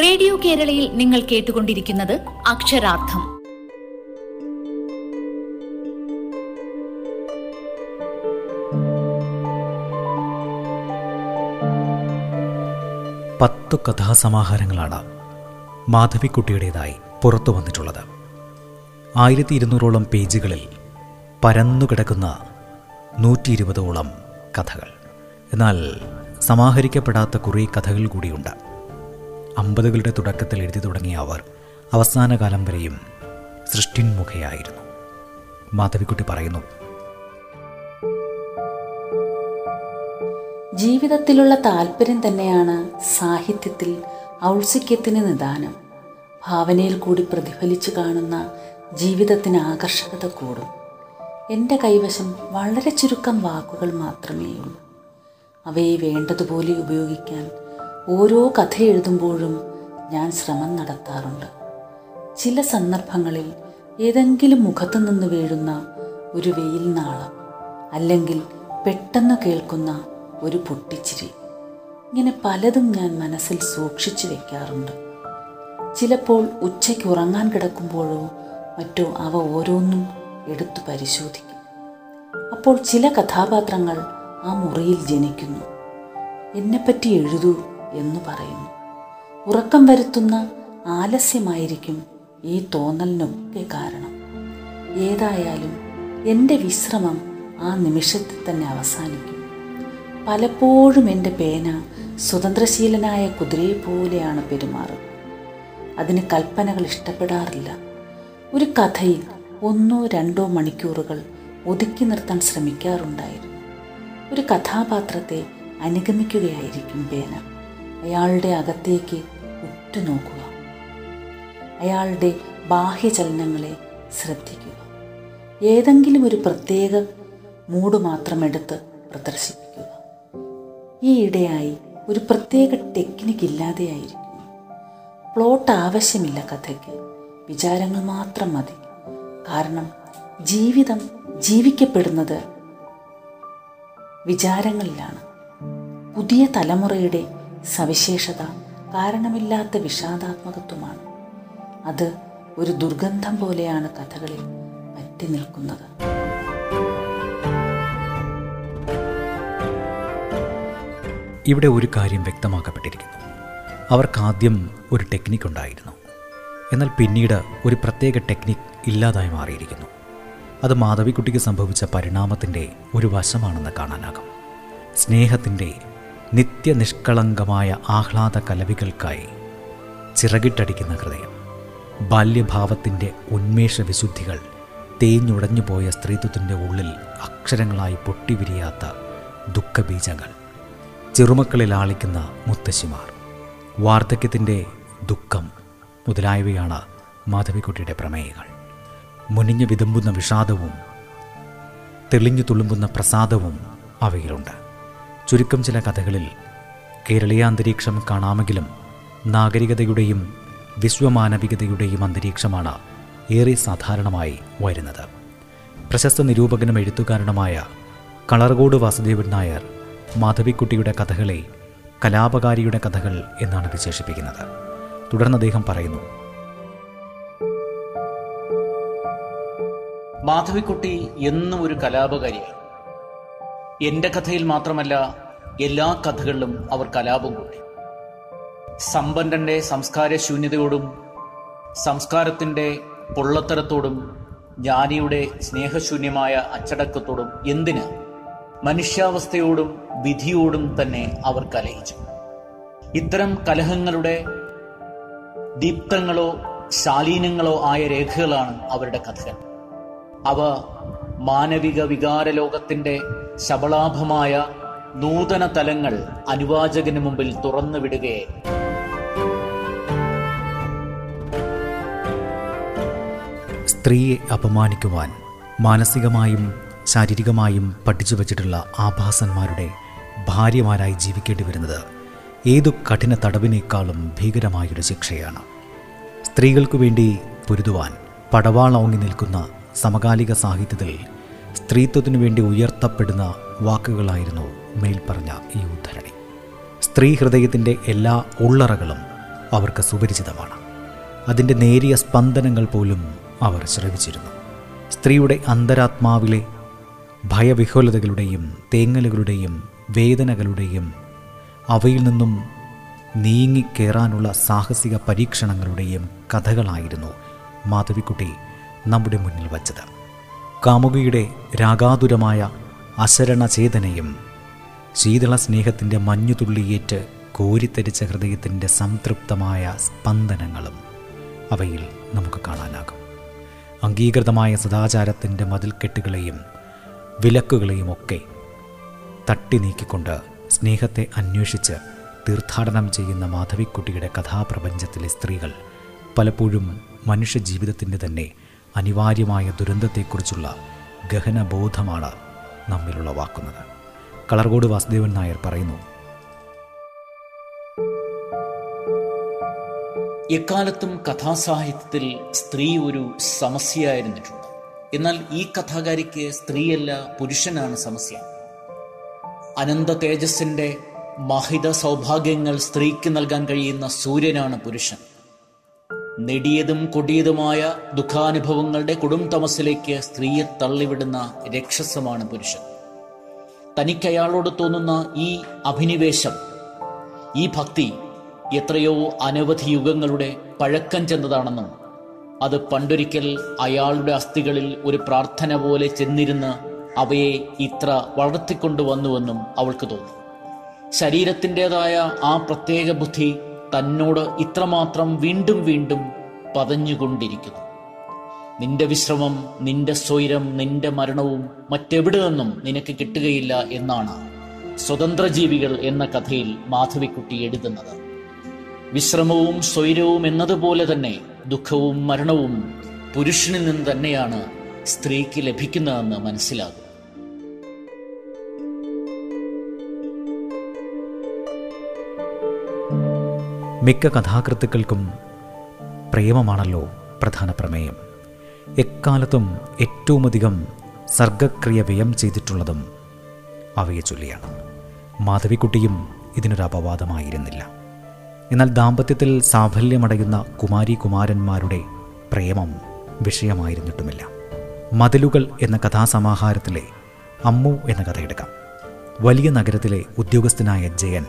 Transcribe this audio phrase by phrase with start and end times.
[0.00, 3.36] Radio കേരളയിൽ നിങ്ങൾ കേട്ടുകൊണ്ടിരിക്കുന്നത് അക്ഷരാർത്ഥം.
[13.40, 15.02] പത്ത് കഥാസമാഹാരങ്ങളാണ്
[15.88, 18.04] മാധവിക്കുട്ടിയുടേതായി പുറത്തു വന്നിട്ടുള്ളത്.
[19.16, 20.68] ആയിരത്തി ഇരുന്നൂറോളം പേജുകളിൽ
[21.44, 22.38] പരന്നുകിടക്കുന്ന
[23.18, 24.10] നൂറ്റി ഇരുപതോളം
[24.58, 24.88] കഥകൾ.
[25.52, 26.00] എന്നാൽ
[26.40, 28.75] സമാഹരിക്കപ്പെടാത്ത കുറേ കഥകൾ കൂടിയുണ്ട്.
[29.58, 31.42] അമ്പതുകളുടെ തുടക്കത്തിൽ എഴുതി തുടങ്ങിയ അവർ
[31.92, 33.00] അവസാന കാലം വരെയും
[33.72, 34.82] സൃഷ്ടിന്മുഖയായിരുന്നു
[35.74, 36.58] മാധവിക്കുട്ടി പറയുന്നു
[40.76, 44.02] ജീവിതത്തിലുള്ള താല്പര്യം തന്നെയാണ് സാഹിത്യത്തിൽ
[44.44, 45.74] ഔത്സുക്യത്തിന് നിദാനം.
[46.48, 48.50] ഭാവനയിൽ കൂടി പ്രതിഫലിച്ചു കാണുന്ന
[48.92, 50.68] ജീവിതത്തിന് ആകർഷകത കൂടും.
[51.50, 54.80] എന്റെ കൈവശം വളരെ ചുരുക്കം വാക്കുകൾ മാത്രമേ ഉള്ളൂ
[55.66, 57.50] അവയെ വേണ്ടതുപോലെ ഉപയോഗിക്കാൻ
[58.08, 59.60] ഓരോ കഥ എഴുതുമ്പോഴും
[60.12, 61.46] ഞാൻ ശ്രമം നടത്താറുണ്ട്.
[62.36, 63.52] ചില സന്ദർഭങ്ങളിൽ
[64.00, 65.86] ഏതെങ്കിലും മുഖത്തു നിന്ന് വീഴുന്ന
[66.32, 67.32] ഒരു വെയിൽ നാളം
[67.92, 68.42] അല്ലെങ്കിൽ
[68.86, 70.04] പെട്ടെന്ന് കേൾക്കുന്ന
[70.42, 71.30] ഒരു പൊട്ടിച്ചിരി
[72.08, 74.92] ഇങ്ങനെ പലതും ഞാൻ മനസ്സിൽ സൂക്ഷിച്ചു വെക്കാറുണ്ട്.
[75.96, 78.30] ചിലപ്പോൾ ഉച്ചയ്ക്ക് ഉറങ്ങാൻ കിടക്കുമ്പോഴോ
[78.78, 80.06] മറ്റോ അവ ഓരോന്നും
[80.48, 81.60] എടുത്തു പരിശോധിക്കും.
[82.52, 83.98] അപ്പോൾ ചില കഥാപാത്രങ്ങൾ
[84.44, 85.64] ആ മുറിയിൽ ജനിക്കുന്നു.
[86.54, 87.75] എന്നെപ്പറ്റി എഴുതൂ.
[87.96, 88.70] എന്ന് പറയുന്നു.
[89.46, 90.50] ഉറക്കം വരുത്തുന്ന
[90.86, 92.02] ആലസ്യമായിരിക്കും
[92.44, 94.16] ഈ തോന്നലിനൊക്കെ കാരണം.
[95.00, 95.76] ഏതായാലും
[96.26, 97.20] എന്റെ വിശ്രമം
[97.60, 99.36] ആ നിമിഷത്തിൽ തന്നെ അവസാനിക്കും.
[100.28, 101.82] പലപ്പോഴും എന്റെ പേന
[102.16, 105.06] സ്വതന്ത്രശീലനായ കുതിരയെ പോലെയാണ് പെരുമാറുക
[105.98, 107.76] അതിന് കൽപ്പനകൾ ഇഷ്ടപ്പെടാറില്ല.
[108.54, 109.22] ഒരു കഥയിൽ
[109.62, 111.22] ഒന്നോ രണ്ടോ മണിക്കൂറുകൾ
[111.66, 113.56] ഒതുക്കി നിർത്താൻ ശ്രമിക്കാറുണ്ടായിരുന്നു.
[114.34, 115.46] ഒരു കഥാപാത്രത്തെ
[115.82, 117.55] അനുഗമിക്കുകയായിരിക്കും പേന.
[118.02, 119.16] അയാളുടെ അകത്തേക്ക്
[119.62, 120.46] ഉറ്റുനോക്കുക.
[121.80, 122.34] അയാളുടെ
[122.68, 123.76] ബാഹ്യചലനങ്ങളെ
[124.12, 124.76] ശ്രദ്ധിക്കുക.
[125.66, 127.06] ഏതെങ്കിലും ഒരു പ്രത്യേക
[127.68, 129.86] മൂഡ് മാത്രം എടുത്ത് പ്രദർശിപ്പിക്കുക.
[131.02, 131.76] ഈ ഇടയായി
[132.08, 134.26] ഒരു പ്രത്യേക ടെക്നിക്ക് ഇല്ലാതെയായിരിക്കും
[135.36, 136.92] പ്ലോട്ട് ആവശ്യമില്ല കഥയ്ക്ക്.
[137.48, 138.74] വിചാരങ്ങൾ മാത്രം മതി.
[139.48, 139.92] കാരണം
[140.40, 141.00] ജീവിതം
[141.38, 142.42] ജീവിക്കപ്പെടുന്നത്
[144.26, 145.18] വിചാരങ്ങളിലാണ്.
[146.14, 147.24] പുതിയ തലമുറയുടെ
[147.74, 148.42] സവിശേഷത
[148.94, 150.98] കാരണമില്ലാത്ത വിഷാദാത്മകത്വമാണ്.
[151.86, 152.16] അത്
[152.58, 154.40] ഒരു ദുർഗന്ധം പോലെയാണ് കഥകളിൽ
[154.96, 156.06] പറ്റി നിൽക്കുന്നത്.
[161.46, 163.16] ഇവിടെ ഒരു കാര്യം വ്യക്തമാക്കപ്പെട്ടിരിക്കുന്നു.
[163.90, 165.92] അവർക്കാദ്യം ഒരു ടെക്നിക് ഉണ്ടായിരുന്നു.
[166.72, 168.56] എന്നാൽ പിന്നീട് ഒരു പ്രത്യേക ടെക്നിക്
[168.86, 169.86] ഇല്ലാതായി മാറിയിരിക്കുന്നു.
[170.64, 174.22] അത് മാധവിക്കുട്ടിക്ക് സംഭവിച്ച പരിണാമത്തിന്റെ ഒരു വശമാണെന്ന് കാണാനാകും.
[174.96, 175.74] സ്നേഹത്തിന്റെ
[176.34, 179.28] നിത്യനിഷ്കളങ്കമായ ആഹ്ലാദ കലവികൾക്കായി
[180.16, 181.32] ചിറകിട്ടടിക്കുന്ന ഹൃദയം
[182.08, 184.38] ബാല്യഭാവത്തിന്റെ ഉന്മേഷ വിശുദ്ധികൾ
[185.02, 186.86] തേഞ്ഞുടഞ്ഞു പോയ സ്ത്രീത്വത്തിന്റെ ഉള്ളിൽ
[187.22, 188.86] അക്ഷരങ്ങളായി പൊട്ടിവിരിയാത്ത
[189.52, 190.30] ദുഃഖബീജങ്ങൾ
[191.14, 193.12] ചെറുമക്കളിൽ ആളിക്കുന്ന മുത്തശ്ശിമാർ
[193.78, 194.66] വാർദ്ധക്യത്തിന്റെ
[195.06, 195.50] ദുഃഖം
[196.08, 196.82] മുതലായവയാണ്
[197.28, 198.46] മാധവിക്കുട്ടിയുടെ പ്രമേയങ്ങൾ.
[199.30, 200.70] മുനിഞ്ഞു വിതുമ്പുന്ന വിഷാദവും
[202.14, 203.60] തെളിഞ്ഞു തുളുമ്പുന്ന പ്രസാദവും
[204.02, 204.65] അവയിലുണ്ട്.
[205.28, 206.26] ചുരുക്കം ചില കഥകളിൽ
[207.10, 208.66] കേരളീയാന്തരീക്ഷം കാണാമെങ്കിലും
[209.26, 210.34] നാഗരികതയുടെയും
[210.78, 212.78] വിശ്വമാനവികതയുടെയും അന്തരീക്ഷമാണ്
[213.30, 215.04] ഏറെ സാധാരണമായി വരുന്നത്.
[215.90, 217.64] പ്രശസ്ത നിരൂപകനും എഴുത്തുകാരനുമായ
[218.32, 219.62] കളർകോട് വാസുദേവൻ നായർ
[220.16, 221.44] മാധവിക്കുട്ടിയുടെ കഥകളെ
[222.04, 224.46] കലാപകാരിയുടെ കഥകൾ എന്നാണ് വിശേഷിപ്പിക്കുന്നത്.
[225.12, 226.00] തുടർന്ന് അദ്ദേഹം പറയുന്നു.
[230.24, 232.65] മാധവിക്കുട്ടി എന്നും ഒരു കലാപകാരിയാണ്.
[233.82, 235.16] എന്റെ കഥയിൽ മാത്രമല്ല
[235.60, 237.58] എല്ലാ കഥകളിലും അവർ കലാപം കൂട്ടി.
[238.78, 241.04] സമ്പന്നന്റെ സംസ്കാര ശൂന്യതയോടും
[241.84, 242.78] സംസ്കാരത്തിന്റെ
[243.16, 244.26] പൊള്ളത്തരത്തോടും
[244.58, 247.82] ജ്ഞാനിയുടെ സ്നേഹശൂന്യമായ അച്ചടക്കത്തോടും എന്തിന്
[248.64, 251.94] മനുഷ്യാവസ്ഥയോടും വിധിയോടും തന്നെ അവർ കലഹിച്ചു.
[252.94, 254.24] ഇത്തരം കലഹങ്ങളുടെ
[255.58, 256.34] ദീപ്തങ്ങളോ
[256.70, 259.34] ശാലീനങ്ങളോ ആയ രേഖകളാണ് അവരുടെ കഥകൾ.
[260.26, 260.62] അവ
[261.16, 262.30] മാനവിക വികാര
[263.36, 264.44] ശബളാഭമായ
[264.94, 268.66] നൂതന തലങ്ങൾ അനുവാചകന് മുമ്പിൽ തുറന്നു വിടുകയായിരുന്നു
[273.66, 275.12] സ്ത്രീയെ അപമാനിക്കുവാൻ
[275.60, 276.54] മാനസികമായും
[276.86, 279.68] ശാരീരികമായും പഠിച്ചു വച്ചിട്ടുള്ള ആഭാസന്മാരുടെ
[280.28, 281.80] ഭാര്യമാരായി ജീവിക്കേണ്ടി വരുന്നത്
[282.46, 285.38] ഏതു കഠിന തടവിനേക്കാളും ഭീകരമായൊരു ശിക്ഷയാണ്.
[286.24, 287.18] സ്ത്രീകൾക്കു വേണ്ടി
[287.48, 287.92] പൊരുതുവാൻ
[288.34, 291.15] പടവാളോങ്ങി നിൽക്കുന്ന സമകാലിക സാഹിത്യത്തിൽ
[291.66, 294.42] സ്ത്രീത്വത്തിനു വേണ്ടി ഉയർത്തപ്പെടുന്ന വാക്കുകളായിരുന്നു
[294.76, 296.12] മേൽപ്പറഞ്ഞ ഈ ഉദ്ധരണി.
[296.82, 298.96] സ്ത്രീ ഹൃദയത്തിന്റെ എല്ലാ ഉള്ളറകളും
[299.52, 300.50] അവർക്ക് സുപരിചിതമാണ്.
[301.28, 304.30] അതിന്റെ നേരിയ സ്പന്ദനങ്ങൾ പോലും അവർ ശ്രവിച്ചിരുന്നു.
[304.90, 306.46] സ്ത്രീയുടെ അന്തരാത്മാവിലെ
[307.24, 310.94] ഭയവിഹ്വലതകളുടെയും തേങ്ങലുകളുടെയും വേദനകളുടെയും
[311.68, 312.44] അവയിൽ നിന്നും
[313.16, 317.12] നീങ്ങിക്കേറാനുള്ള സാഹസിക പരീക്ഷണങ്ങളുടെയും കഥകളായിരുന്നു
[317.66, 318.28] മാധവിക്കുട്ടി
[318.86, 319.95] നമ്മുടെ മുന്നിൽ വച്ചത്.
[320.66, 321.28] കാമുകിയുടെ
[321.60, 322.40] രാഗാതുരമായ
[322.98, 324.08] അശരണചേതനയും
[324.94, 330.76] ശീതള സ്നേഹത്തിന്റെ മഞ്ഞുതുള്ളിയേറ്റ് കോരിത്തരിച്ച ഹൃദയത്തിന്റെ സംതൃപ്തമായ സ്പന്ദനങ്ങളും
[331.52, 331.82] അവയിൽ
[332.14, 332.98] നമുക്ക് കാണാനാകും.
[333.82, 336.38] അംഗീകൃതമായ സദാചാരത്തിന്റെ മതിൽക്കെട്ടുകളെയും
[337.20, 338.18] വിലക്കുകളെയും ഒക്കെ
[339.28, 340.14] തട്ടി നീക്കിക്കൊണ്ട്
[340.50, 341.76] സ്നേഹത്തെ അന്വേഷിച്ച്
[342.28, 345.52] തീർത്ഥാടനം ചെയ്യുന്ന മാധവിക്കുട്ടിയുടെ കഥാപ്രപഞ്ചത്തിലെ സ്ത്രീകൾ
[346.18, 346.66] പലപ്പോഴും
[347.06, 348.26] മനുഷ്യജീവിതത്തിന്റെ തന്നെ
[348.76, 350.56] അനിവാര്യമായ ദുരന്തത്തെക്കുറിച്ചുള്ള
[351.12, 352.12] ഗഹനബോധമാണ്
[352.68, 353.64] നമ്മിലുളവാക്കുന്നത്.
[354.32, 355.96] കളർകോട് വാസുദേവൻ നായർ പറയുന്നു
[360.30, 364.46] എക്കാലത്തും കഥാസാഹിത്യത്തിൽ സ്ത്രീ ഒരു സമസ്യയായിരുന്നിട്ടുണ്ട്.
[364.96, 368.16] എന്നാൽ ഈ കഥാകാരിക്ക് സ്ത്രീയല്ല പുരുഷനാണ് സമസ്യ.
[369.58, 370.76] അനന്ത തേജസ്സിന്റെ
[371.18, 375.15] മഹിത സൗഭാഗ്യങ്ങൾ സ്ത്രീക്ക് നൽകാൻ കഴിയുന്ന സൂര്യനാണ് പുരുഷൻ.
[376.18, 382.58] നെടിയതും കൊടിയതുമായ ദുഃഖാനുഭവങ്ങളുടെ കൊടും തമസിലേക്ക് സ്ത്രീയെ തള്ളിവിടുന്ന രക്ഷസമാണ് പുരുഷൻ.
[383.78, 386.30] തനിക്ക് അയാളോട് തോന്നുന്ന ഈ അഭിനിവേശം
[387.36, 387.92] ഈ ഭക്തി
[388.54, 391.70] എത്രയോ അനവധി യുഗങ്ങളുടെ പഴക്കം ചെന്നതാണെന്നും
[392.42, 396.52] അത് പണ്ടൊരിക്കൽ അയാളുടെ അസ്ഥികളിൽ ഒരു പ്രാർത്ഥന പോലെ ചെന്നിരുന്ന്
[396.98, 400.10] അവയെ ഇത്ര വളർത്തിക്കൊണ്ടുവന്നുവെന്നും അവൾക്ക് തോന്നി.
[400.90, 403.36] ശരീരത്തിന്റെതായ ആ പ്രത്യേക ബുദ്ധി
[403.74, 405.98] തന്നോട് ഇത്രമാത്രം വീണ്ടും വീണ്ടും
[406.56, 407.58] പതഞ്ഞുകൊണ്ടിരിക്കുന്നു.
[408.60, 414.28] നിന്റെ വിശ്രമം നിന്റെ സ്വൈരം നിന്റെ മരണവും മറ്റെവിടെ നിന്നും നിനക്ക് കിട്ടുകയില്ല എന്നാണ്
[414.78, 417.94] സ്വതന്ത്ര ജീവികൾ എന്ന കഥയിൽ മാധവിക്കുട്ടി എഴുതുന്നത്.
[418.92, 422.74] വിശ്രമവും സ്വൈരവും എന്നതുപോലെ തന്നെ ദുഃഖവും മരണവും
[423.14, 424.46] പുരുഷനിൽ നിന്ന് തന്നെയാണ്
[424.84, 426.85] സ്ത്രീക്ക് ലഭിക്കുന്നതെന്ന് മനസ്സിലാകും.
[433.86, 435.12] മിക്ക കഥാകൃത്തുക്കൾക്കും
[436.12, 436.88] പ്രേമമാണല്ലോ
[437.22, 437.96] പ്രധാന പ്രമേയം.
[438.78, 440.66] എക്കാലത്തും ഏറ്റവുമധികം
[441.08, 442.86] സർഗക്രിയ വ്യയം ചെയ്തിട്ടുള്ളതും
[443.78, 444.42] അവയെ ചൊല്ലിയാണ്.
[445.20, 447.66] മാധവിക്കുട്ടിയും ഇതിനൊരു അപവാദമായിരുന്നില്ല.
[448.52, 451.80] എന്നാൽ ദാമ്പത്യത്തിൽ സാഫല്യമടയുന്ന കുമാരി കുമാരന്മാരുടെ
[452.32, 452.74] പ്രേമം
[453.22, 454.22] വിഷയമായിരുന്നിട്ടുമില്ല.
[454.92, 456.82] മതിലുകൾ എന്ന കഥാസമാഹാരത്തിലെ
[457.44, 458.48] അമ്മു എന്ന കഥയെടുക്കാം.
[459.20, 461.24] വലിയ നഗരത്തിലെ ഉദ്യോഗസ്ഥനായ ജയൻ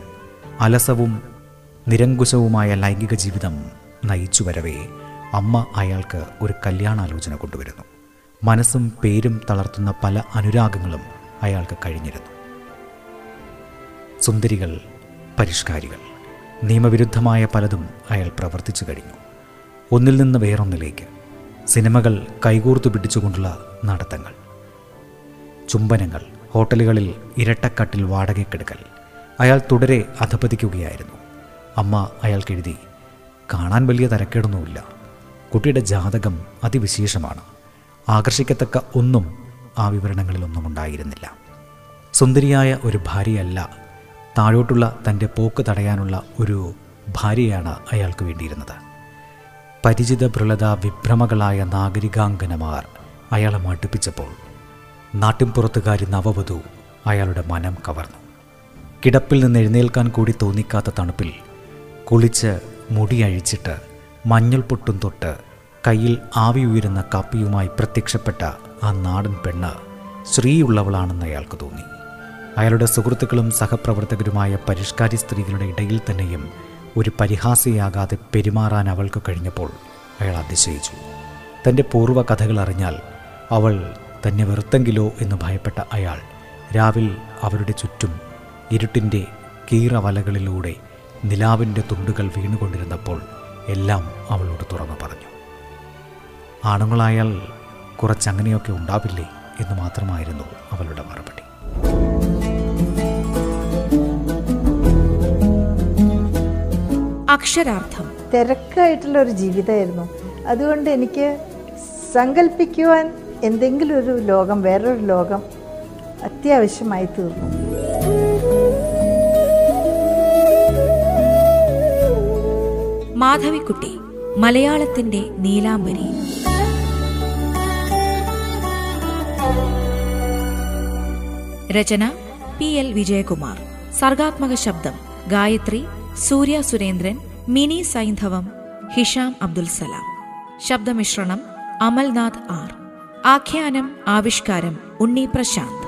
[0.60, 1.37] അലസവും
[1.88, 3.64] നിരങ്കുശവുമായ ലൈംഗിക ജീവിതം
[4.04, 4.86] നയിച്ചു വരവേ
[5.32, 7.84] അമ്മ അയാൾക്ക് ഒരു കല്യാണാലോചന കൊണ്ടുവരുന്നു.
[8.44, 11.00] മനസ്സും പേരും തളർത്തുന്ന പല അനുരാഗങ്ങളും
[11.42, 12.26] അയാൾക്ക് കഴിഞ്ഞിരുന്നു.
[14.20, 14.80] സുന്ദരികൾ
[15.38, 15.96] പരിഷ്കാരികൾ
[16.62, 19.14] നിയമവിരുദ്ധമായ പലതും അയാൾ പ്രവർത്തിച്ചു കഴിഞ്ഞു.
[19.92, 21.06] ഒന്നിൽ നിന്ന് വേറൊന്നിലേക്ക്.
[21.68, 24.34] സിനിമകൾ കൈകൂർത്തു പിടിച്ചുകൊണ്ടുള്ള നടത്തങ്ങൾ.
[25.68, 26.20] ചുംബനങ്ങൾ
[26.50, 28.78] ഹോട്ടലുകളിൽ ഇരട്ടക്കട്ടിൽ വാടകയ്ക്കെടുക്കൽ.
[29.40, 31.17] അയാൾ തുടരെ അധപതിക്കുകയായിരുന്നു.
[31.78, 32.76] അമ്മ അയാൾക്കെഴുതി.
[33.54, 34.84] കാണാൻ വലിയ തരക്കേടൊന്നുമില്ല.
[35.54, 37.40] കുട്ടിയുടെ ജാതകം അതിവിശേഷമാണ്.
[38.08, 39.38] ആകർഷിക്കത്തക്ക ഒന്നും
[39.78, 41.32] ആ വിവരണങ്ങളിലൊന്നും ഉണ്ടായിരുന്നില്ല
[42.12, 43.70] സുന്ദരിയായ ഒരു ഭാര്യയല്ല.
[44.38, 46.72] താഴോട്ടുള്ള തന്റെ പോക്ക് തടയാനുള്ള ഒരു
[47.16, 48.74] ഭാര്യയാണ് അയാൾക്ക് വേണ്ടിയിരുന്നത്.
[49.84, 52.86] പരിചിത ഭ്രളത വിഭ്രമകളായ നാഗരികാംഗനമാർ
[53.32, 54.32] അയാളെ മടുപ്പിച്ചപ്പോൾ
[55.14, 56.60] നാട്ടിൻപുറത്തുകാരി നവവധു
[57.06, 58.16] അയാളുടെ മനം കവർന്നു.
[59.06, 61.32] കിടപ്പിൽ നിന്ന് എഴുന്നേൽക്കാൻ കൂടി തോന്നിക്കാത്ത തണുപ്പിൽ
[62.10, 62.60] കുളിച്ച്
[62.90, 63.76] മുടി അഴിച്ചിട്ട്
[64.26, 65.36] മഞ്ഞൾ പൊട്ടും തൊട്ട്
[65.86, 68.44] കയ്യിൽ ആവി ഉയരുന്ന കാപ്പിയുമായി പ്രത്യക്ഷപ്പെട്ട
[68.82, 69.72] ആ നാടൻ പെണ്ണ്
[70.24, 71.82] സ്ത്രീയുള്ളവളാണെന്ന് അയാൾക്ക് തോന്നി.
[72.58, 76.50] അയാളുടെ സുഹൃത്തുക്കളും സഹപ്രവർത്തകരുമായ പരിഷ്കാരി സ്ത്രീകളുടെ ഇടയിൽ തന്നെയും
[76.96, 79.70] ഒരു പരിഹാസിയാകാതെ പെരുമാറാൻ അവൾക്ക് കഴിഞ്ഞപ്പോൾ
[80.20, 80.92] അയാൾ അതിശയിച്ചു.
[81.68, 82.96] തന്റെ പൂർവ കഥകൾ അറിഞ്ഞാൽ
[83.50, 83.94] അവൾ
[84.26, 86.18] തന്നെ വെറുത്തെങ്കിലോ എന്ന് ഭയപ്പെട്ട അയാൾ
[86.76, 88.20] രാവിൽ അവരുടെ ചുറ്റും
[88.72, 89.26] ഇരുട്ടിന്റെ
[89.72, 90.74] കീറവലകളിലൂടെ
[91.24, 93.22] നിലാവിന്റെ തുണ്ടുകൾ വീണുകൊണ്ടിരുന്നപ്പോൾ
[93.68, 95.28] എല്ലാം അവളോട് തുറന്നു പറഞ്ഞു.
[96.64, 97.42] ആണുങ്ങളായാൽ
[97.96, 99.28] കുറച്ചങ്ങനെയൊക്കെ ഉണ്ടാവില്ലേ
[99.60, 101.42] എന്ന് മാത്രമായിരുന്നു അവളുടെ മറുപടി.
[107.32, 108.10] അക്ഷരാർത്ഥം.
[108.34, 110.08] തിരക്കായിട്ടുള്ള ഒരു ജീവിതമായിരുന്നു.
[110.46, 111.46] അതുകൊണ്ട് എനിക്ക്
[112.14, 115.42] സങ്കല്പിക്കുവാൻ എന്തെങ്കിലും ഒരു ലോകം വേറൊരു ലോകം
[116.24, 117.57] അത്യാവശ്യമായി തീർന്നു
[123.18, 123.98] മാധവിക്കുട്ടി
[124.36, 126.06] മലയാളത്തിന്റെ നീലാംബരി.
[131.72, 132.12] രചന
[132.58, 133.58] പി എൽ വിജയകുമാർ.
[133.92, 134.92] സർഗാത്മക ശബ്ദം
[135.28, 135.84] ഗായത്രി
[136.18, 138.48] സൂര്യ സുരേന്ദ്രൻ മിനി സൈന്ധവം
[138.94, 140.04] ഹിഷാം അബ്ദുൽ സലാം.
[140.66, 141.40] ശബ്ദമിശ്രണം
[141.82, 142.74] അമൽനാഥ് ആർ.
[143.26, 145.87] ആഖ്യാനം ആവിഷ്കാരം ഉണ്ണി പ്രശാന്ത്.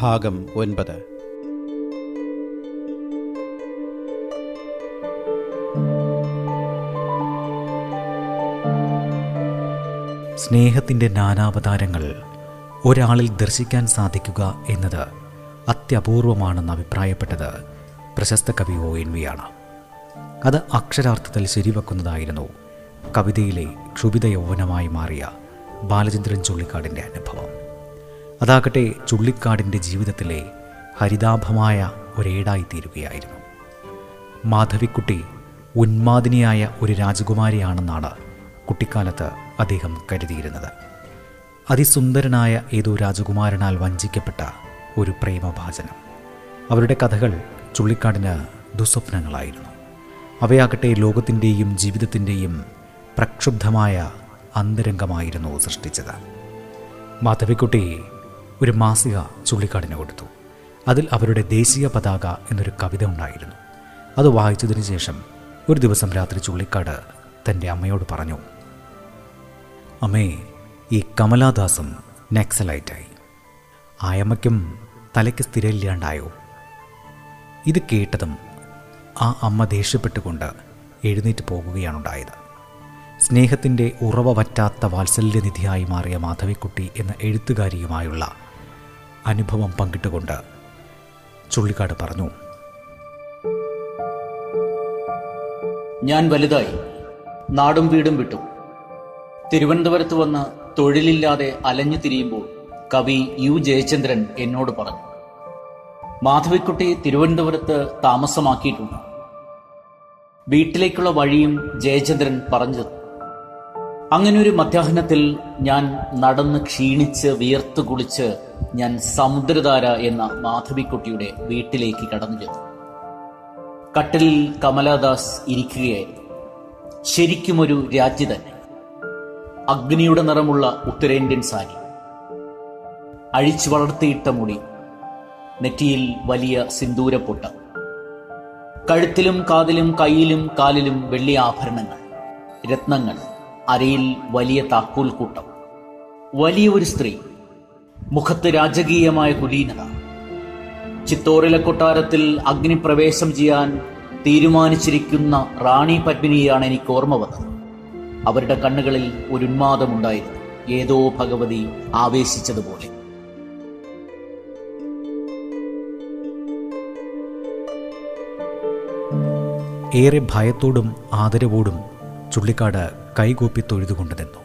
[0.00, 1.16] ഭാഗം ഒൻപത്.
[10.38, 12.22] സ്നേഹത്തിന്റെ നാനാവതാരങ്ങൾ
[12.84, 15.02] ഒരാളിൽ ദർശിക്കാൻ സാധിക്കുക എന്നത്
[15.68, 17.64] അത്യപൂർവമാണെന്ന് അഭിപ്രായപ്പെട്ടത്
[18.16, 18.96] പ്രശസ്ത കവി ഒ.
[18.96, 19.12] എൻ.
[19.12, 19.42] വിയാണ്
[20.44, 22.48] അത് അക്ഷരാർത്ഥത്തിൽ ശരിവെക്കുന്നതായിരുന്നു
[23.16, 25.28] കവിതയിലെ ക്ഷുഭിത യൗവനമായി മാറിയ
[25.82, 27.65] ബാലചന്ദ്രൻ ചുള്ളിക്കാടിന്റെ അനുഭവം.
[28.42, 30.50] അതാകട്ടെ ചുള്ളിക്കാടിന്റെ ജീവിതത്തിലെ
[30.98, 33.38] ഹരിതാഭമായ ഒരേടായിത്തീരുകയായിരുന്നു.
[34.44, 35.24] മാധവിക്കുട്ടി
[35.76, 38.10] ഉന്മാദിനിയായ ഒരു രാജകുമാരിയാണെന്നാണ്
[38.68, 40.70] കുട്ടിക്കാലത്ത് അദ്ദേഹം കരുതിയിരുന്നത്.
[41.70, 44.44] അതിസുന്ദരനായ ഏതോ രാജകുമാരനാൽ വഞ്ചിക്കപ്പെട്ട
[44.98, 45.94] ഒരു പ്രേമഭാചനം
[46.70, 47.40] അവരുടെ കഥകൾ
[47.74, 48.46] ചുള്ളിക്കാടിന്
[48.78, 49.68] ദുസ്വപ്നങ്ങളായിരുന്നു.
[50.42, 52.64] അവയാകട്ടെ ലോകത്തിന്റെയും ജീവിതത്തിന്റെയും
[53.18, 54.10] പ്രക്ഷുബ്ധമായ
[54.56, 56.36] അന്തരംഗമായിരുന്നു സൃഷ്ടിച്ചത്.
[57.24, 58.00] മാധവിക്കുട്ടി
[58.62, 60.26] ഒരു മാസിക ചുള്ളിക്കാടിന് കൊടുത്തു.
[60.88, 63.54] അതിൽ അവരുടെ ദേശീയ പതാക എന്നൊരു കവിത ഉണ്ടായിരുന്നു.
[64.18, 65.22] അത് വായിച്ചതിന് ശേഷം
[65.68, 67.00] ഒരു ദിവസം രാത്രി ചുള്ളിക്കാട്
[67.50, 68.38] തന്റെ അമ്മയോട് പറഞ്ഞു
[70.02, 70.38] അമ്മേ
[70.92, 71.96] ഈ കമലാദാസും
[72.32, 73.06] നക്സലൈറ്റായി.
[74.02, 74.78] ആയമ്മയ്ക്കും
[75.16, 76.32] തലയ്ക്ക് സ്ഥിരമില്ലാണ്ടായോ?
[77.66, 78.38] ഇത് കേട്ടതും
[79.22, 80.50] ആ അമ്മ ദേഷ്യപ്പെട്ടുകൊണ്ട്
[81.04, 82.46] എഴുന്നേറ്റ് പോകുകയാണുണ്ടായത്.
[83.20, 88.34] സ്നേഹത്തിന്റെ ഉറവ വറ്റാത്ത വാത്സല്യനിധിയായി മാറിയ മാധവിക്കുട്ടി എന്ന എഴുത്തുകാരിയുമായുള്ള
[89.26, 90.32] അനുഭവം പങ്കിട്ടുകൊണ്ട്
[91.50, 92.30] ചുള്ളിക്കാട് പറഞ്ഞു.
[96.04, 96.66] ഞാൻ വലുതായി.
[97.50, 98.36] നാടും വീടും വിട്ടു.
[99.52, 102.48] തിരുവനന്തപുരത്ത് വന്ന് തൊഴിലില്ലാതെ അലഞ്ഞു തിരിയുമ്പോൾ
[102.94, 104.98] കവി യു ജയചന്ദ്രൻ എന്നോട് പറഞ്ഞു
[106.22, 108.94] മാധവിക്കുട്ടി തിരുവനന്തപുരത്ത് താമസമാക്കിയിട്ടുണ്ട്.
[110.48, 112.95] വീട്ടിലേക്കുള്ള വഴിയും ജയചന്ദ്രൻ പറഞ്ഞു.
[114.12, 118.36] അങ്ങനെ ഒരു മധ്യാഹ്നത്തിൽ ഞാൻ നടന്ന് ക്ഷീണിച്ച് വിയർത്ത് കുളിച്ച്
[118.74, 122.58] ഞാൻ സമുദ്രധാര എന്ന മാധവിക്കുട്ടിയുടെ വീട്ടിലേക്ക് കടന്നു ചെന്നു.
[123.98, 126.20] കട്ടിലിൽ കമലാദാസ് ഇരിക്കുകയായിരുന്നു.
[127.04, 128.52] ശരിക്കും ഒരു രാജ്യ തന്നെ.
[129.68, 131.76] അഗ്നിയുടെ നിറമുള്ള ഉത്തരേന്ത്യൻ സാരി.
[133.34, 134.58] അഴിച്ചു വളർത്തിയിട്ട മുടി.
[135.62, 137.44] നെറ്റിയിൽ വലിയ സിന്ദൂരപ്പൊട്ട.
[138.90, 141.98] കഴുത്തിലും കാതിലും കയ്യിലും കാലിലും വെള്ളി ആഭരണങ്ങൾ
[142.72, 143.35] രത്നങ്ങൾ.
[143.68, 145.42] അരയിൽ വലിയ താക്കോൽ കൂട്ടം.
[146.34, 147.14] വലിയ ഒരു സ്ത്രീ.
[148.12, 149.96] മുഖത്ത് രാജകീയമായ കുലീനത.
[151.06, 153.80] ചിത്തോറിലെ കൊട്ടാരത്തിൽ അഗ്നിപ്രവേശം ചെയ്യാൻ
[154.26, 157.56] തീരുമാനിച്ചിരിക്കുന്ന റാണി പത്മിനിയാണ് എനിക്ക് ഓർമ്മ വന്നത്.
[158.28, 162.96] അവരുടെ കണ്ണുകളിൽ ഒരു ഉന്മാദമുണ്ടായിരുന്നു ഏതോ ഭഗവതി ആവേശിച്ചതുപോലെ.
[169.98, 171.78] ഏറെ ഭയത്തോടും ആദരവോടും
[172.32, 174.38] ചുള്ളിക്കാട് കൈകൂപ്പി തൊഴുതുകൊണ്ട് നിന്നു.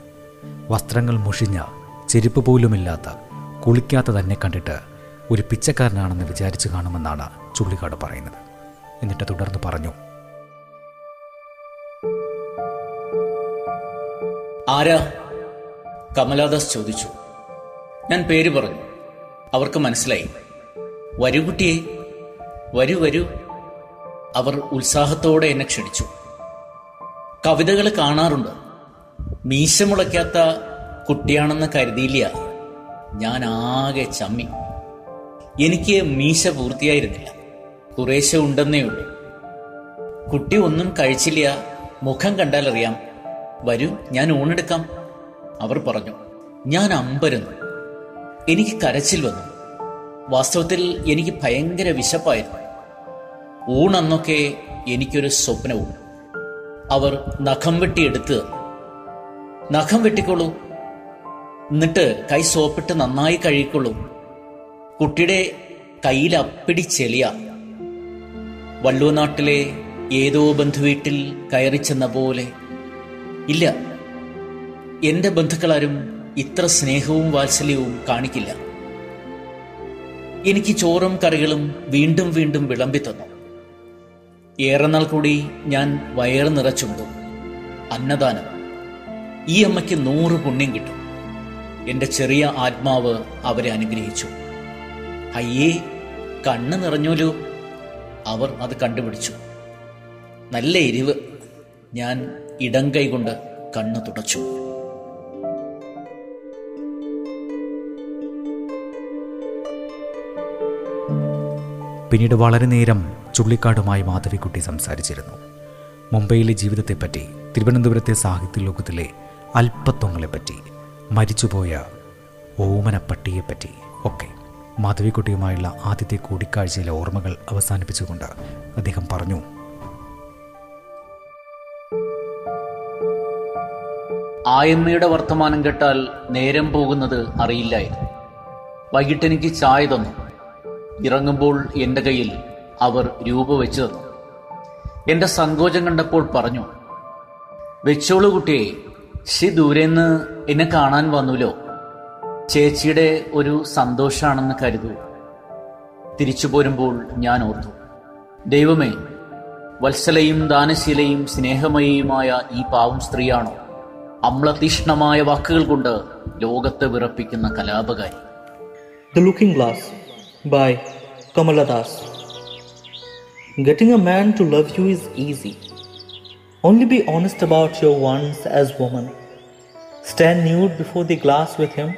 [0.69, 1.63] വസ്ത്രങ്ങൾ മുഷിഞ്ഞ
[2.09, 3.13] ചെരുപ്പ് പോലുമില്ലാത്ത
[3.67, 4.79] കുളിക്കാത്ത തന്നെ കണ്ടിട്ട്
[5.31, 8.33] ഒരു പിച്ചക്കാരനാണെന്ന് വിചാരിച്ചു കാണുമെന്നാണ് ചുള്ളിക്കാട് പറയുന്നത്.
[9.01, 9.89] എന്നിട്ട് തുടർന്ന് പറഞ്ഞു.
[14.69, 15.11] ആരാ?
[16.17, 17.07] കമലാദാസ് ചോദിച്ചു.
[18.11, 18.81] ഞാൻ പേര് പറഞ്ഞു.
[19.53, 20.29] അവർക്ക് മനസ്സിലായി.
[21.19, 21.79] വരൂ കുട്ടിയെ.
[22.75, 23.25] വരൂ വരൂ.
[24.35, 26.05] അവർ ഉത്സാഹത്തോടെ എന്നെ ക്ഷണിച്ചു.
[27.45, 28.49] കവിതകൾ കാണാറുണ്ട്.
[29.45, 30.57] മീശ മുളയ്ക്കാത്ത
[31.09, 32.31] കുട്ടിയാണെന്ന് കരുതിയില്ല.
[33.13, 34.47] ഞാൻ ആകെ ചമ്മി.
[35.61, 37.29] എനിക്ക് മീശ പൂർത്തിയായിരുന്നില്ല.
[37.97, 39.15] കുറേശ്ശെ ഉണ്ടെന്നേ ഉള്ളൂ.
[40.31, 41.57] കുട്ടി ഒന്നും കഴിച്ചില്ല.
[42.03, 42.95] മുഖം കണ്ടാലറിയാം
[43.61, 44.85] വരൂ ഞാൻ ഊണെടുക്കാം.
[45.61, 46.11] അവർ പറഞ്ഞു
[46.67, 47.51] ഞാൻ അമ്പരന്നു.
[48.49, 49.43] എനിക്ക് കരച്ചിൽ വന്നു.
[50.29, 52.57] വാസ്തവത്തിൽ എനിക്ക് ഭയങ്കര വിശപ്പായിരുന്നു.
[53.71, 54.53] ഊണന്നൊക്കെ
[54.87, 56.00] എനിക്കൊരു സ്വപ്നവും
[56.91, 58.41] അവർ നഖം വെട്ടിയെടുത്ത്.
[59.71, 60.45] നഖം വെട്ടിക്കോളൂ
[61.71, 63.93] എന്നിട്ട് കൈ സോപ്പിട്ട് നന്നായി കഴുകിക്കൊള്ളൂ.
[65.01, 65.51] കുട്ടിയുടെ
[66.05, 67.31] കയ്യിൽ അപ്പിടി ചെളിയ.
[68.81, 69.65] വള്ളുവനാട്ടിലെ
[70.13, 72.47] ഏതോ ബന്ധുവീട്ടിൽ കയറി ചെന്ന പോലെ.
[73.49, 73.75] ഇല്ല
[75.03, 78.55] എന്റെ ബന്ധുക്കളാരും ഇത്ര സ്നേഹവും വാത്സല്യവും കാണിക്കില്ല.
[80.45, 83.30] എനിക്ക് ചോറും കറികളും വീണ്ടും വീണ്ടും വിളമ്പി തന്നു.
[84.59, 87.01] ഏറെ നാൾ കൂടി ഞാൻ വയറ് നിറച്ചുണ്ടു
[87.91, 88.43] അന്നദാനം.
[89.47, 91.01] ഈ അമ്മയ്ക്ക് നൂറ് പുണ്യം കിട്ടും.
[91.89, 94.27] എന്റെ ചെറിയ ആത്മാവ് അവരെ അനുഗ്രഹിച്ചു.
[95.35, 95.79] അയ്യേ
[96.47, 97.35] കണ്ണ് നിറഞ്ഞോലോ
[98.27, 99.33] അവർ അത് കണ്ടുപിടിച്ചു.
[100.51, 101.13] നല്ല എരിവ്
[101.93, 102.31] ഞാൻ
[102.61, 103.31] ഇടം കൈകൊണ്ട്
[103.77, 104.39] കണ്ണ് തുടച്ചു.
[112.11, 115.37] പിന്നീട് വളരെ നേരം ചുള്ളിക്കാടുമായി മാധവിക്കുട്ടി സംസാരിച്ചിരുന്നു.
[116.13, 117.27] മുംബൈയിലെ ജീവിതത്തെപ്പറ്റി
[117.57, 119.09] തിരുവനന്തപുരത്തെ സാഹിത്യ ലോകത്തിലെ
[119.55, 120.53] അല്പത്വങ്ങളെപ്പറ്റി
[121.11, 121.83] മരിച്ചുപോയ
[122.59, 123.69] ഓമനപ്പട്ടിയെപ്പറ്റി
[124.05, 124.27] ഒക്കെ
[124.79, 128.25] മാധവിക്കുട്ടിയുമായുള്ള ആദ്യത്തെ കൂടിക്കാഴ്ചയിലെ ഓർമ്മകൾ അവസാനിപ്പിച്ചുകൊണ്ട്
[128.77, 129.41] അദ്ദേഹം പറഞ്ഞു.
[134.47, 138.09] ആയമ്മയുടെ വർത്തമാനം കേട്ടാൽ നേരം പോകുന്നത് അറിയില്ലായിരുന്നു.
[138.93, 140.20] വൈകിട്ട് എനിക്ക് ചായ തന്നു.
[141.05, 142.31] ഇറങ്ങുമ്പോൾ എന്റെ കയ്യിൽ
[142.81, 143.99] അവർ രൂപ വെച്ചു തന്നു.
[145.09, 146.65] എന്റെ സങ്കോചം കണ്ടപ്പോൾ പറഞ്ഞു
[147.85, 148.73] വെച്ചോളൂ കുട്ടിയെ
[149.25, 151.53] ശി ദൂരെന്ന് എന്നെ കാണാൻ വന്നുല്ലോ
[152.49, 154.89] ചേച്ചിയുടെ ഒരു സന്തോഷമാണെന്ന് കരുതൂ.
[156.19, 157.69] തിരിച്ചു പോരുമ്പോൾ ഞാൻ ഓർത്തു
[158.47, 158.91] ദൈവമേ
[159.81, 163.53] വത്സലയും ദാനശീലയും സ്നേഹമയുമായ ഈ പാവം സ്ത്രീയാണോ?
[164.23, 166.01] അമ്ലതീഷ്ണമായ വാക്കുകൾ കൊണ്ട്
[166.37, 168.31] ലോകത്തെ വിറപ്പിക്കുന്ന കലാപകാരി.
[169.15, 169.77] The Looking Glass
[170.45, 170.75] by
[171.35, 172.01] Kamala Das.
[173.57, 175.57] Getting a man to love you is easy.
[176.63, 179.11] Only be honest about your wants as woman.
[180.01, 181.95] Stand nude before the glass with him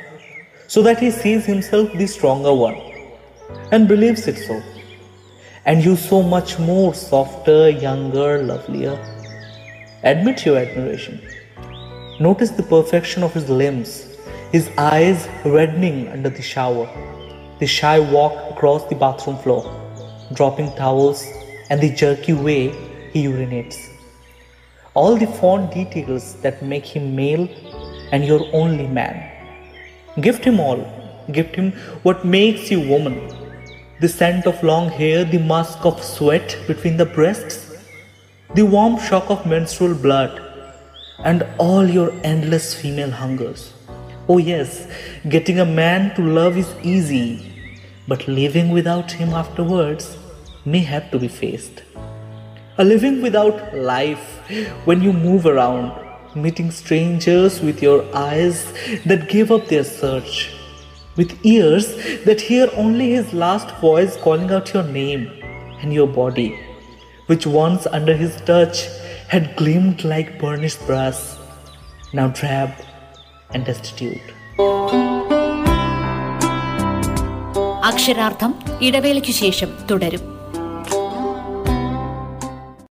[0.67, 2.81] so that he sees himself the stronger one
[3.71, 4.61] and believes it so.
[5.65, 8.99] And you so much more softer, younger, lovelier.
[10.03, 11.21] Admit your admiration.
[12.19, 14.17] Notice the perfection of his limbs,
[14.51, 16.89] his eyes reddening under the shower,
[17.59, 19.63] the shy walk across the bathroom floor,
[20.33, 21.25] dropping towels,
[21.69, 22.69] and the jerky way
[23.11, 23.89] he urinates.
[24.93, 27.47] All the fond details that make him male
[28.11, 29.15] and your only man.
[30.21, 30.81] Gift him all.
[31.31, 31.71] Gift him
[32.03, 33.17] what makes you woman.
[33.99, 37.75] The scent of long hair, the musk of sweat between the breasts,
[38.53, 40.41] the warm shock of menstrual blood,
[41.23, 43.73] and all your endless female hungers.
[44.29, 44.87] Oh, yes,
[45.27, 47.51] getting a man to love is easy,
[48.07, 50.15] but living without him afterwards
[50.63, 51.83] may have to be faced.
[52.77, 54.39] A living without life
[54.85, 55.91] when you move around,
[56.35, 58.71] meeting strangers with your eyes
[59.05, 60.53] that give up their search,
[61.17, 65.29] with ears that hear only his last voice calling out your name
[65.81, 66.57] and your body,
[67.25, 68.87] which once under his touch
[69.27, 71.37] had gleamed like burnished brass,
[72.13, 72.73] now drab
[73.55, 74.43] and destitute
[77.85, 80.42] അക്ഷരാർത്ഥം ഇടവേളയ്ക്കു ശേഷം തുടരും.